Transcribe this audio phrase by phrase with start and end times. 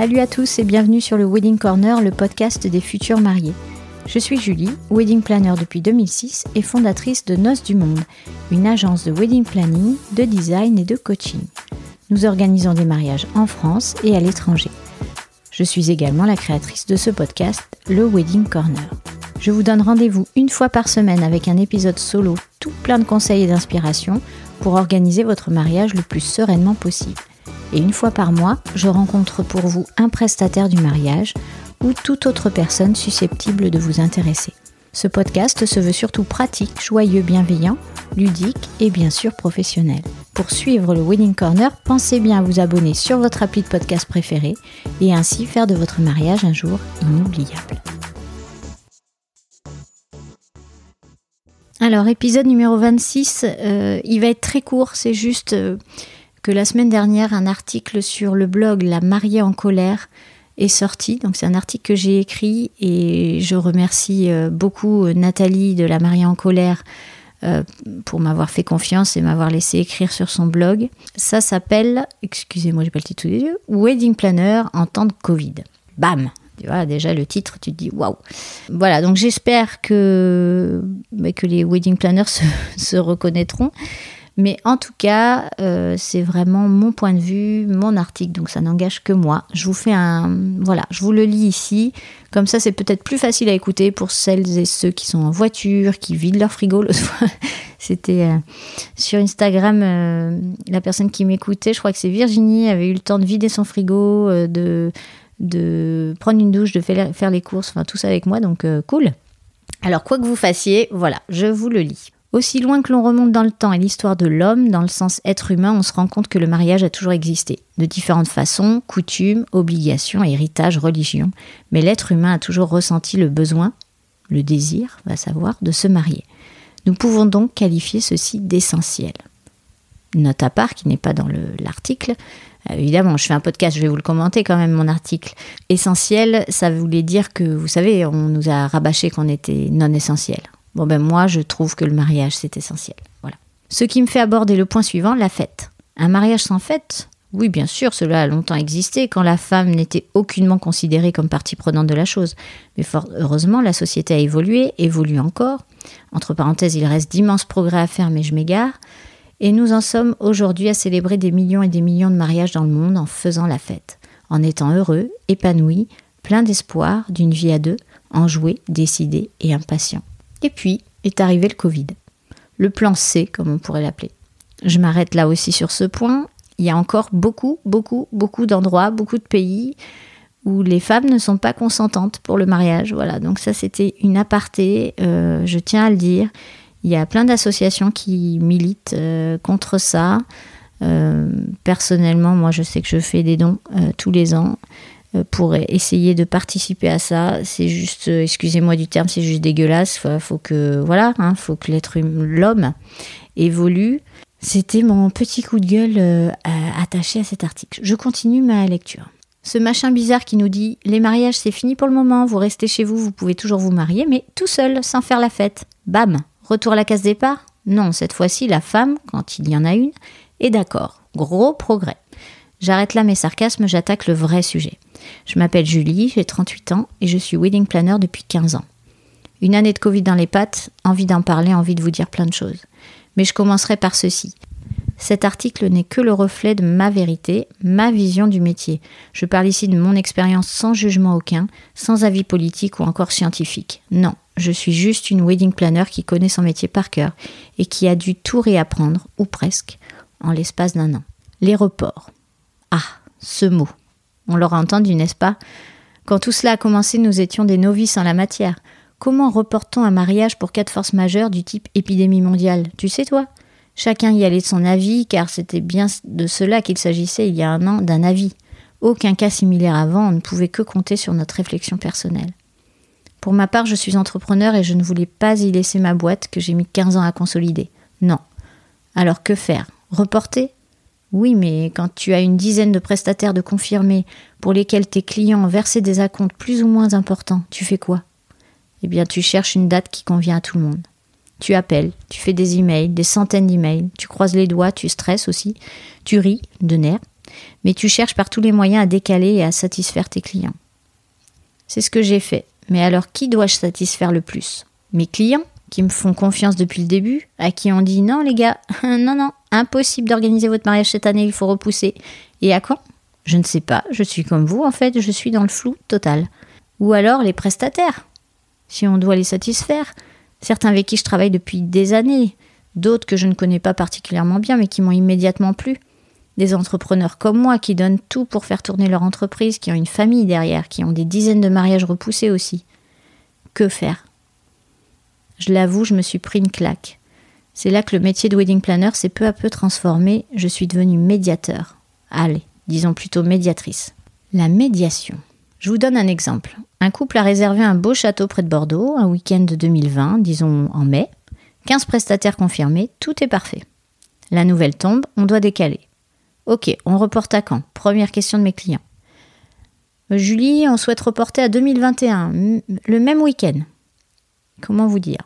[0.00, 3.52] Salut à tous et bienvenue sur le Wedding Corner, le podcast des futurs mariés.
[4.06, 8.00] Je suis Julie, wedding planner depuis 2006 et fondatrice de Noces du Monde,
[8.50, 11.42] une agence de wedding planning, de design et de coaching.
[12.08, 14.70] Nous organisons des mariages en France et à l'étranger.
[15.50, 18.88] Je suis également la créatrice de ce podcast, le Wedding Corner.
[19.38, 23.04] Je vous donne rendez-vous une fois par semaine avec un épisode solo tout plein de
[23.04, 24.22] conseils et d'inspiration
[24.60, 27.20] pour organiser votre mariage le plus sereinement possible.
[27.72, 31.34] Et une fois par mois, je rencontre pour vous un prestataire du mariage
[31.82, 34.52] ou toute autre personne susceptible de vous intéresser.
[34.92, 37.76] Ce podcast se veut surtout pratique, joyeux, bienveillant,
[38.16, 40.02] ludique et bien sûr professionnel.
[40.34, 44.06] Pour suivre le Wedding Corner, pensez bien à vous abonner sur votre appli de podcast
[44.06, 44.54] préféré
[45.00, 47.80] et ainsi faire de votre mariage un jour inoubliable.
[51.82, 55.78] Alors, épisode numéro 26, euh, il va être très court, c'est juste euh,
[56.42, 60.08] que la semaine dernière, un article sur le blog La mariée en colère
[60.58, 61.16] est sorti.
[61.16, 65.84] Donc c'est un article que j'ai écrit et je remercie euh, beaucoup euh, Nathalie de
[65.84, 66.84] La mariée en colère
[67.42, 67.62] euh,
[68.04, 70.88] pour m'avoir fait confiance et m'avoir laissé écrire sur son blog.
[71.16, 75.54] Ça s'appelle, excusez-moi, j'ai pas le titre sous les Wedding Planner en temps de Covid.
[75.96, 78.16] Bam tu vois, déjà le titre, tu te dis waouh.
[78.68, 82.24] Voilà, donc j'espère que, bah, que les wedding planners
[82.76, 83.70] se reconnaîtront.
[84.40, 88.62] Mais en tout cas, euh, c'est vraiment mon point de vue, mon article, donc ça
[88.62, 89.44] n'engage que moi.
[89.52, 90.34] Je vous fais un.
[90.60, 91.92] Voilà, je vous le lis ici.
[92.30, 95.30] Comme ça, c'est peut-être plus facile à écouter pour celles et ceux qui sont en
[95.30, 96.80] voiture, qui vident leur frigo.
[96.82, 97.28] L'autre fois,
[97.78, 98.36] c'était euh,
[98.96, 103.00] sur Instagram, euh, la personne qui m'écoutait, je crois que c'est Virginie, avait eu le
[103.00, 104.90] temps de vider son frigo, de,
[106.18, 109.12] prendre une douche, de faire, faire les courses, enfin tout ça avec moi, donc cool.
[109.82, 112.10] Alors, quoi que vous fassiez, voilà, je vous le lis.
[112.32, 115.20] Aussi loin que l'on remonte dans le temps et l'histoire de l'homme, dans le sens
[115.24, 118.82] être humain, on se rend compte que le mariage a toujours existé, de différentes façons,
[118.86, 121.32] coutumes, obligations, héritages, religions,
[121.72, 123.72] mais l'être humain a toujours ressenti le besoin,
[124.28, 126.22] le désir, va savoir, de se marier.
[126.86, 129.12] Nous pouvons donc qualifier ceci d'essentiel.
[130.14, 132.14] Note à part qui n'est pas dans l'article,
[132.70, 135.34] euh, évidemment, je fais un podcast, je vais vous le commenter quand même, mon article.
[135.68, 140.40] Essentiel, ça voulait dire que, vous savez, on nous a rabâché qu'on était non essentiel.
[140.74, 142.96] Bon ben moi je trouve que le mariage c'est essentiel.
[143.22, 143.36] Voilà.
[143.68, 145.70] Ce qui me fait aborder le point suivant, la fête.
[145.96, 147.08] Un mariage sans fête?
[147.32, 151.56] Oui bien sûr, cela a longtemps existé quand la femme n'était aucunement considérée comme partie
[151.56, 152.34] prenante de la chose.
[152.76, 155.64] Mais fort heureusement la société a évolué, évolue encore.
[156.12, 158.72] Entre parenthèses, il reste d'immenses progrès à faire mais je m'égare.
[159.40, 162.64] Et nous en sommes aujourd'hui à célébrer des millions et des millions de mariages dans
[162.64, 163.98] le monde en faisant la fête,
[164.28, 165.88] en étant heureux, épanoui,
[166.22, 167.76] plein d'espoir, d'une vie à deux,
[168.10, 170.02] enjoué, décidé et impatient.
[170.42, 171.86] Et puis est arrivé le Covid.
[172.58, 174.10] Le plan C, comme on pourrait l'appeler.
[174.64, 176.26] Je m'arrête là aussi sur ce point.
[176.58, 179.76] Il y a encore beaucoup, beaucoup, beaucoup d'endroits, beaucoup de pays
[180.44, 182.92] où les femmes ne sont pas consentantes pour le mariage.
[182.92, 186.28] Voilà, donc ça c'était une aparté, euh, je tiens à le dire.
[186.82, 190.18] Il y a plein d'associations qui militent euh, contre ça.
[190.82, 191.30] Euh,
[191.62, 193.58] personnellement, moi je sais que je fais des dons
[193.98, 194.56] tous les ans.
[195.16, 197.44] Euh, pour essayer de participer à ça.
[197.44, 199.98] C'est juste, euh, excusez-moi du terme, c'est juste dégueulasse.
[199.98, 202.74] Faut, faut que, voilà, hein, faut que l'être l'homme
[203.36, 204.02] évolue.
[204.38, 206.30] C'était mon petit coup de gueule euh,
[206.80, 207.80] attaché à cet article.
[207.82, 209.10] Je continue ma lecture.
[209.42, 212.68] Ce machin bizarre qui nous dit les mariages c'est fini pour le moment, vous restez
[212.68, 215.64] chez vous, vous pouvez toujours vous marier, mais tout seul, sans faire la fête.
[215.86, 217.46] Bam, retour à la case départ?
[217.66, 219.92] Non, cette fois-ci la femme, quand il y en a une,
[220.38, 221.02] est d'accord.
[221.16, 221.96] Gros progrès.
[222.60, 224.78] J'arrête là mes sarcasmes, j'attaque le vrai sujet.
[225.26, 228.64] Je m'appelle Julie, j'ai 38 ans et je suis wedding planner depuis 15 ans.
[229.42, 232.26] Une année de Covid dans les pattes, envie d'en parler, envie de vous dire plein
[232.26, 232.66] de choses.
[233.16, 234.34] Mais je commencerai par ceci.
[235.00, 238.82] Cet article n'est que le reflet de ma vérité, ma vision du métier.
[239.14, 243.82] Je parle ici de mon expérience sans jugement aucun, sans avis politique ou encore scientifique.
[243.90, 247.12] Non, je suis juste une wedding planner qui connaît son métier par cœur
[247.56, 249.78] et qui a dû tout réapprendre, ou presque,
[250.22, 251.02] en l'espace d'un an.
[251.40, 252.10] Les reports.
[252.70, 252.84] Ah,
[253.20, 253.68] ce mot.
[254.30, 255.36] On l'aura entendu, n'est-ce pas?
[256.06, 258.60] Quand tout cela a commencé, nous étions des novices en la matière.
[259.00, 262.68] Comment reportons un mariage pour cas de force majeure du type épidémie mondiale?
[262.76, 263.26] Tu sais, toi?
[263.74, 267.42] Chacun y allait de son avis, car c'était bien de cela qu'il s'agissait il y
[267.42, 268.34] a un an, d'un avis.
[268.80, 272.30] Aucun cas similaire avant, on ne pouvait que compter sur notre réflexion personnelle.
[273.20, 276.28] Pour ma part, je suis entrepreneur et je ne voulais pas y laisser ma boîte
[276.30, 277.70] que j'ai mis 15 ans à consolider.
[278.00, 278.18] Non.
[278.94, 279.66] Alors que faire?
[279.90, 280.54] Reporter?
[281.12, 284.06] Oui, mais quand tu as une dizaine de prestataires de confirmés
[284.40, 288.04] pour lesquels tes clients ont versé des acomptes plus ou moins importants, tu fais quoi?
[288.82, 290.82] Eh bien, tu cherches une date qui convient à tout le monde.
[291.40, 295.26] Tu appelles, tu fais des emails, des centaines d'emails, tu croises les doigts, tu stresses
[295.26, 295.54] aussi,
[296.04, 297.00] tu ris de nerfs.
[297.64, 300.54] Mais tu cherches par tous les moyens à décaler et à satisfaire tes clients.
[301.66, 302.44] C'est ce que j'ai fait.
[302.68, 304.66] Mais alors qui dois-je satisfaire le plus?
[304.92, 308.34] Mes clients qui me font confiance depuis le début, à qui on dit non les
[308.34, 311.94] gars, non non, impossible d'organiser votre mariage cette année, il faut repousser.
[312.42, 312.78] Et à quand?
[313.24, 315.76] Je ne sais pas, je suis comme vous en fait, je suis dans le flou
[315.88, 316.26] total.
[316.78, 318.06] Ou alors les prestataires,
[318.68, 319.92] si on doit les satisfaire.
[320.40, 322.34] Certains avec qui je travaille depuis des années,
[322.74, 325.78] d'autres que je ne connais pas particulièrement bien mais qui m'ont immédiatement plu.
[326.38, 329.84] Des entrepreneurs comme moi qui donnent tout pour faire tourner leur entreprise, qui ont une
[329.84, 332.64] famille derrière, qui ont des dizaines de mariages repoussés aussi.
[333.52, 334.06] Que faire?
[335.38, 336.99] Je l'avoue, je me suis pris une claque.
[337.54, 340.24] C'est là que le métier de wedding planner s'est peu à peu transformé.
[340.34, 341.76] Je suis devenue médiateur.
[342.10, 343.94] Allez, disons plutôt médiatrice.
[344.32, 345.18] La médiation.
[345.58, 346.56] Je vous donne un exemple.
[346.80, 350.70] Un couple a réservé un beau château près de Bordeaux, un week-end de 2020, disons
[350.72, 351.10] en mai.
[351.66, 353.62] 15 prestataires confirmés, tout est parfait.
[354.30, 355.80] La nouvelle tombe, on doit décaler.
[356.46, 357.62] Ok, on reporte à quand?
[357.74, 358.80] Première question de mes clients.
[360.10, 362.32] Julie, on souhaite reporter à 2021,
[362.86, 363.60] le même week-end.
[364.60, 365.20] Comment vous dire?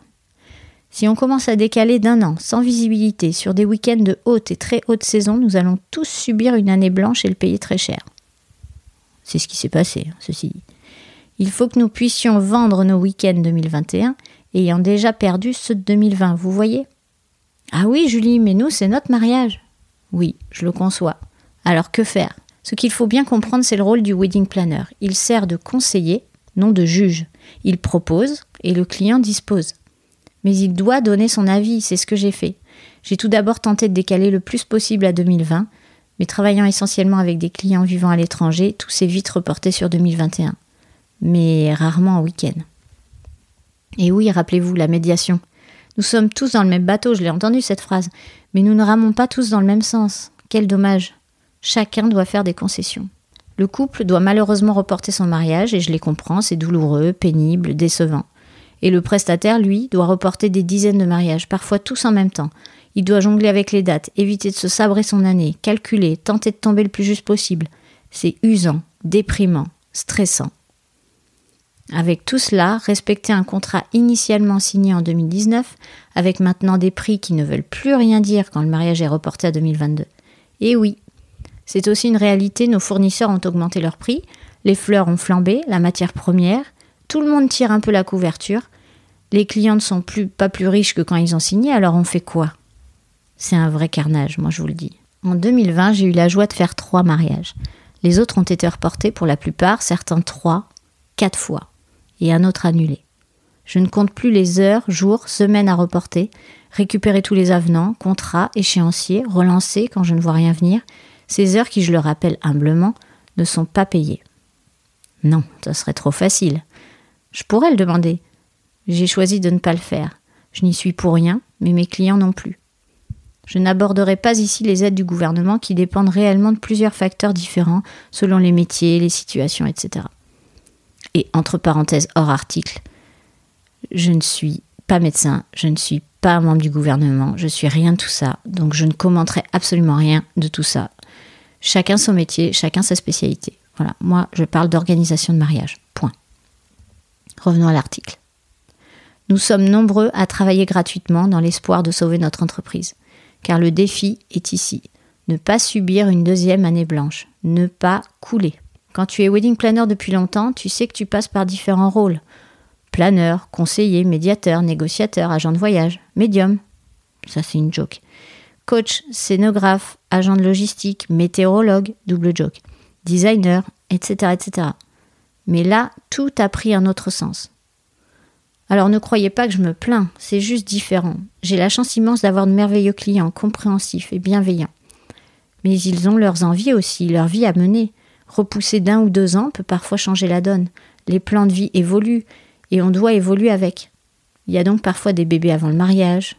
[0.94, 4.56] Si on commence à décaler d'un an, sans visibilité, sur des week-ends de haute et
[4.56, 7.98] très haute saison, nous allons tous subir une année blanche et le payer très cher.
[9.24, 10.62] C'est ce qui s'est passé, hein, ceci dit.
[11.40, 14.14] Il faut que nous puissions vendre nos week-ends 2021
[14.54, 16.86] ayant déjà perdu ceux de 2020, vous voyez?
[17.72, 19.64] Ah oui, Julie, mais nous, c'est notre mariage.
[20.12, 21.16] Oui, je le conçois.
[21.64, 22.38] Alors que faire?
[22.62, 24.84] Ce qu'il faut bien comprendre, c'est le rôle du wedding planner.
[25.00, 26.22] Il sert de conseiller,
[26.54, 27.26] non de juge.
[27.64, 29.74] Il propose et le client dispose.
[30.44, 32.54] Mais il doit donner son avis, c'est ce que j'ai fait.
[33.02, 35.66] J'ai tout d'abord tenté de décaler le plus possible à 2020,
[36.18, 40.54] mais travaillant essentiellement avec des clients vivant à l'étranger, tout s'est vite reporté sur 2021.
[41.20, 42.58] Mais rarement en week-end.
[43.98, 45.40] Et oui, rappelez-vous, la médiation.
[45.96, 48.10] Nous sommes tous dans le même bateau, je l'ai entendu cette phrase,
[48.52, 50.32] mais nous ne ramons pas tous dans le même sens.
[50.48, 51.14] Quel dommage.
[51.60, 53.08] Chacun doit faire des concessions.
[53.56, 58.24] Le couple doit malheureusement reporter son mariage, et je les comprends, c'est douloureux, pénible, décevant.
[58.84, 62.50] Et le prestataire, lui, doit reporter des dizaines de mariages, parfois tous en même temps.
[62.94, 66.56] Il doit jongler avec les dates, éviter de se sabrer son année, calculer, tenter de
[66.56, 67.68] tomber le plus juste possible.
[68.10, 70.50] C'est usant, déprimant, stressant.
[71.94, 75.76] Avec tout cela, respecter un contrat initialement signé en 2019,
[76.14, 79.46] avec maintenant des prix qui ne veulent plus rien dire quand le mariage est reporté
[79.46, 80.04] à 2022.
[80.60, 80.98] Et oui,
[81.64, 84.20] c'est aussi une réalité, nos fournisseurs ont augmenté leurs prix,
[84.64, 86.64] les fleurs ont flambé, la matière première,
[87.08, 88.60] tout le monde tire un peu la couverture,
[89.34, 92.04] les clients ne sont plus, pas plus riches que quand ils ont signé, alors on
[92.04, 92.52] fait quoi?
[93.36, 94.92] C'est un vrai carnage, moi je vous le dis.
[95.24, 97.54] En 2020, j'ai eu la joie de faire trois mariages.
[98.04, 100.68] Les autres ont été reportés pour la plupart, certains trois,
[101.16, 101.72] quatre fois
[102.20, 103.04] et un autre annulé.
[103.64, 106.30] Je ne compte plus les heures, jours, semaines à reporter,
[106.70, 110.80] récupérer tous les avenants, contrats, échéanciers, relancer quand je ne vois rien venir.
[111.26, 112.94] Ces heures qui, je le rappelle humblement,
[113.36, 114.22] ne sont pas payées.
[115.24, 116.62] Non, ça serait trop facile.
[117.32, 118.20] Je pourrais le demander.
[118.86, 120.20] J'ai choisi de ne pas le faire.
[120.52, 122.58] Je n'y suis pour rien, mais mes clients non plus.
[123.46, 127.82] Je n'aborderai pas ici les aides du gouvernement qui dépendent réellement de plusieurs facteurs différents
[128.10, 130.06] selon les métiers, les situations, etc.
[131.12, 132.80] Et entre parenthèses, hors article,
[133.90, 137.92] je ne suis pas médecin, je ne suis pas membre du gouvernement, je suis rien
[137.92, 140.90] de tout ça, donc je ne commenterai absolument rien de tout ça.
[141.60, 143.58] Chacun son métier, chacun sa spécialité.
[143.76, 145.78] Voilà, moi je parle d'organisation de mariage.
[145.92, 146.12] Point.
[147.42, 148.18] Revenons à l'article.
[149.30, 152.94] Nous sommes nombreux à travailler gratuitement dans l'espoir de sauver notre entreprise,
[153.42, 154.82] car le défi est ici.
[155.28, 158.54] Ne pas subir une deuxième année blanche, ne pas couler.
[158.92, 162.20] Quand tu es wedding planner depuis longtemps, tu sais que tu passes par différents rôles.
[162.92, 166.58] Planeur, conseiller, médiateur, négociateur, agent de voyage, médium.
[167.26, 168.02] Ça, c'est une joke.
[168.66, 172.60] Coach, scénographe, agent de logistique, météorologue, double joke.
[173.04, 174.68] Designer, etc., etc.
[175.46, 177.50] Mais là, tout a pris un autre sens.
[178.68, 181.16] Alors ne croyez pas que je me plains, c'est juste différent.
[181.42, 184.72] J'ai la chance immense d'avoir de merveilleux clients, compréhensifs et bienveillants.
[185.64, 187.92] Mais ils ont leurs envies aussi, leur vie à mener.
[188.26, 190.68] Repousser d'un ou deux ans peut parfois changer la donne.
[191.08, 192.24] Les plans de vie évoluent
[192.70, 193.90] et on doit évoluer avec.
[194.46, 196.36] Il y a donc parfois des bébés avant le mariage,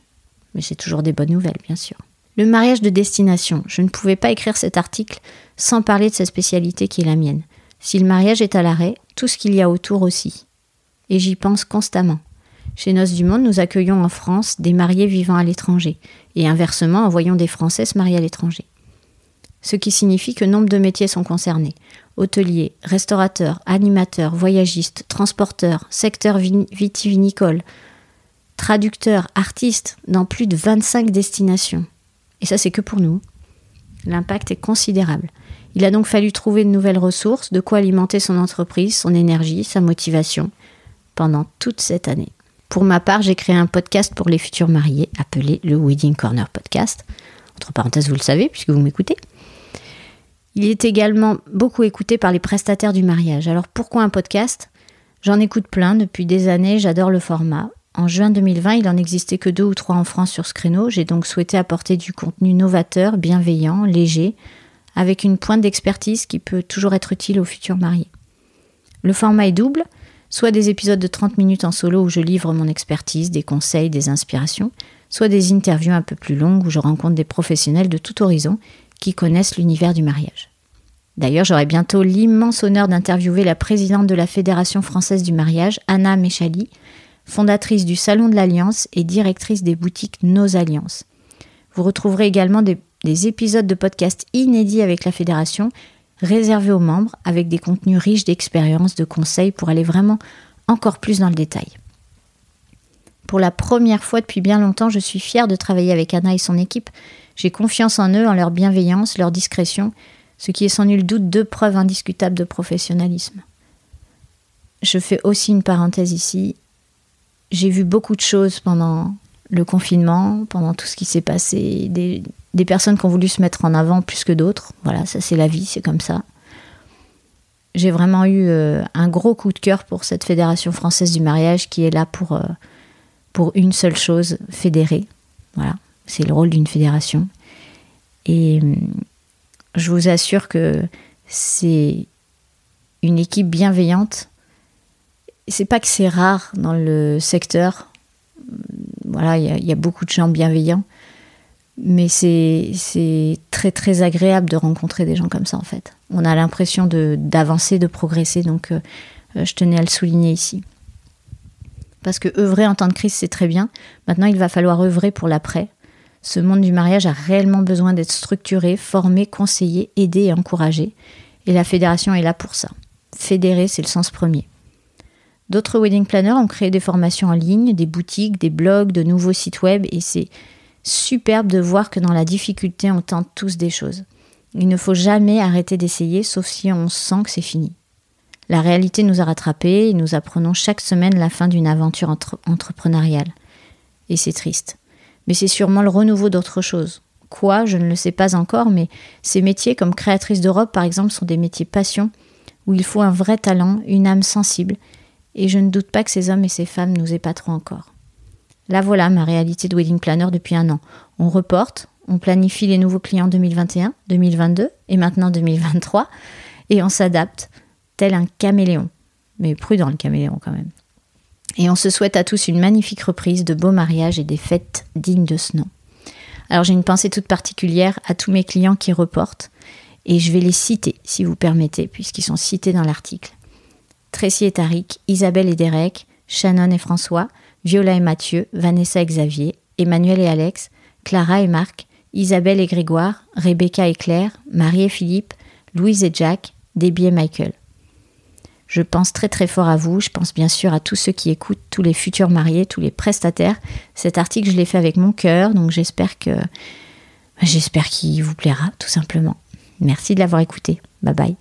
[0.54, 1.98] mais c'est toujours des bonnes nouvelles, bien sûr.
[2.38, 3.64] Le mariage de destination.
[3.68, 5.20] Je ne pouvais pas écrire cet article
[5.58, 7.44] sans parler de cette spécialité qui est la mienne.
[7.80, 10.46] Si le mariage est à l'arrêt, tout ce qu'il y a autour aussi.
[11.10, 12.20] Et j'y pense constamment.
[12.76, 15.98] Chez Noces du Monde, nous accueillons en France des mariés vivant à l'étranger,
[16.36, 18.66] et inversement, envoyons des Français se marier à l'étranger
[19.66, 21.74] ce qui signifie que nombre de métiers sont concernés.
[22.18, 27.64] Hôteliers, restaurateurs, animateurs, voyagistes, transporteurs, secteur vitivinicole,
[28.58, 31.84] traducteurs, artistes, dans plus de 25 destinations.
[32.42, 33.22] Et ça, c'est que pour nous.
[34.06, 35.32] L'impact est considérable.
[35.74, 39.64] Il a donc fallu trouver de nouvelles ressources, de quoi alimenter son entreprise, son énergie,
[39.64, 40.52] sa motivation
[41.16, 42.30] pendant toute cette année.
[42.70, 46.50] Pour ma part, j'ai créé un podcast pour les futurs mariés appelé le Wedding Corner
[46.50, 47.06] Podcast.
[47.56, 49.16] Entre parenthèses, vous le savez puisque vous m'écoutez.
[50.56, 53.48] Il est également beaucoup écouté par les prestataires du mariage.
[53.48, 54.70] Alors pourquoi un podcast?
[55.22, 57.70] J'en écoute plein depuis des années, j'adore le format.
[57.94, 60.90] En juin 2020, il en existait que deux ou trois en France sur ce créneau.
[60.90, 64.36] J'ai donc souhaité apporter du contenu novateur, bienveillant, léger,
[64.96, 68.10] avec une pointe d'expertise qui peut toujours être utile aux futurs mariés.
[69.02, 69.84] Le format est double,
[70.30, 73.90] soit des épisodes de 30 minutes en solo où je livre mon expertise, des conseils,
[73.90, 74.72] des inspirations,
[75.10, 78.58] soit des interviews un peu plus longues où je rencontre des professionnels de tout horizon
[79.00, 80.50] qui connaissent l'univers du mariage.
[81.18, 86.18] D'ailleurs, j'aurai bientôt l'immense honneur d'interviewer la présidente de la Fédération française du mariage, Anna
[86.18, 86.70] Méchali,
[87.24, 91.06] fondatrice du Salon de l'Alliance et directrice des boutiques Nos Alliances.
[91.74, 95.70] Vous retrouverez également des, des épisodes de podcasts inédits avec la Fédération,
[96.22, 100.20] réservés aux membres, avec des contenus riches d'expériences, de conseils pour aller vraiment
[100.68, 101.68] encore plus dans le détail.
[103.28, 106.38] Pour la première fois depuis bien longtemps, je suis fière de travailler avec Anna et
[106.38, 106.90] son équipe.
[107.36, 109.94] J'ai confiance en eux, en leur bienveillance, leur discrétion,
[110.38, 113.42] ce qui est sans nul doute deux preuves indiscutables de professionnalisme.
[114.84, 116.56] Je fais aussi une parenthèse ici
[117.52, 119.16] j'ai vu beaucoup de choses pendant
[119.56, 123.66] le confinement, pendant tout ce qui s'est passé, des, personnes qui ont voulu se mettre
[123.66, 124.74] en avant plus que d'autres.
[124.84, 126.24] Voilà, ça c'est la vie, c'est comme ça.
[127.74, 131.70] J'ai vraiment eu euh, un gros coup de cœur pour cette Fédération française du mariage
[131.70, 132.44] qui est là pour, euh,
[133.34, 135.06] pour une seule chose, fédérer.
[135.56, 137.28] Voilà, c'est le rôle d'une fédération.
[138.26, 138.94] Et hum,
[139.76, 140.84] je vous assure que
[141.28, 142.08] c'est
[143.02, 144.30] une équipe bienveillante
[145.48, 147.88] c'est pas que c'est rare dans le secteur.
[149.08, 150.84] Voilà, il y, a beaucoup de gens bienveillants.
[151.78, 152.72] Mais c'est
[153.52, 155.94] très agréable de rencontrer des gens comme ça en fait.
[156.10, 158.80] On a l'impression d'avancer, de, progresser, donc euh,
[159.36, 160.64] je tenais à le souligner ici.
[162.02, 163.70] Parce que œuvrer en temps de crise, c'est très bien.
[164.08, 165.68] Maintenant, il va falloir œuvrer pour l'après.
[166.22, 170.96] Ce monde du mariage a réellement besoin d'être structuré, formé, conseillé, aidé et encouragé.
[171.46, 172.70] Et la fédération est là pour ça.
[173.16, 174.48] Fédérer, c'est le sens premier.
[175.50, 179.34] D'autres wedding planners ont créé des formations en ligne, des boutiques, des blogs, de nouveaux
[179.34, 180.30] sites web et c'est
[180.84, 184.04] superbe de voir que dans la difficulté, on tente tous des choses.
[184.54, 187.74] Il ne faut jamais arrêter d'essayer, sauf si on sent que c'est fini.
[188.48, 193.34] La réalité nous a rattrapés et nous apprenons chaque semaine la fin d'une aventure entrepreneuriale.
[194.10, 194.78] Et c'est triste.
[195.28, 197.02] Mais c'est sûrement le renouveau d'autre chose.
[197.30, 198.88] Quoi, je ne le sais pas encore, mais
[199.24, 202.12] ces métiers comme créatrice d'Europe, par exemple, sont des métiers passion,
[202.68, 204.76] où il faut un vrai talent, une âme sensible,
[205.36, 207.94] et je ne doute pas que ces hommes et ces femmes nous épateront encore.
[208.70, 210.80] Là voilà ma réalité de wedding planner depuis un an.
[211.20, 216.10] On reporte, on planifie les nouveaux clients 2021, 2022 et maintenant 2023,
[216.70, 217.50] et on s'adapte,
[217.98, 218.90] tel un caméléon.
[219.38, 220.70] Mais prudent le caméléon quand même.
[221.58, 224.86] Et on se souhaite à tous une magnifique reprise de beaux mariages et des fêtes
[224.96, 225.68] dignes de ce nom.
[226.50, 229.52] Alors j'ai une pensée toute particulière à tous mes clients qui reportent,
[230.06, 233.35] et je vais les citer si vous permettez, puisqu'ils sont cités dans l'article.
[234.16, 237.28] Tracy et Tariq, Isabelle et Derek, Shannon et François,
[237.66, 240.70] Viola et Mathieu, Vanessa et Xavier, Emmanuel et Alex,
[241.04, 245.34] Clara et Marc, Isabelle et Grégoire, Rebecca et Claire, Marie et Philippe,
[245.74, 247.52] Louise et Jack, Debbie et Michael.
[248.68, 251.30] Je pense très très fort à vous, je pense bien sûr à tous ceux qui
[251.30, 253.60] écoutent, tous les futurs mariés, tous les prestataires.
[253.96, 256.32] Cet article, je l'ai fait avec mon cœur, donc j'espère que
[257.42, 259.36] j'espère qu'il vous plaira tout simplement.
[259.82, 260.82] Merci de l'avoir écouté.
[261.04, 261.36] Bye bye.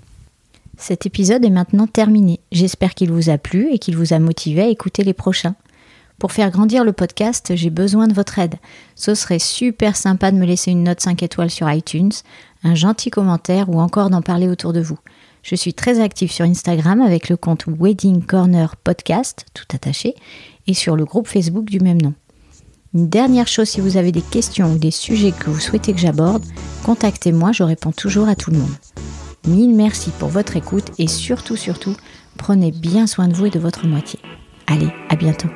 [0.76, 2.40] Cet épisode est maintenant terminé.
[2.52, 5.54] J'espère qu'il vous a plu et qu'il vous a motivé à écouter les prochains.
[6.18, 8.56] Pour faire grandir le podcast, j'ai besoin de votre aide.
[8.94, 12.12] Ce serait super sympa de me laisser une note 5 étoiles sur iTunes,
[12.62, 14.98] un gentil commentaire ou encore d'en parler autour de vous.
[15.42, 20.14] Je suis très active sur Instagram avec le compte Wedding Corner Podcast, tout attaché,
[20.66, 22.14] et sur le groupe Facebook du même nom.
[22.94, 25.98] Une dernière chose, si vous avez des questions ou des sujets que vous souhaitez que
[25.98, 26.44] j'aborde,
[26.84, 29.13] contactez-moi, je réponds toujours à tout le monde.
[29.46, 31.94] Mille merci pour votre écoute et surtout, surtout,
[32.38, 34.18] prenez bien soin de vous et de votre moitié.
[34.66, 35.48] Allez, à bientôt.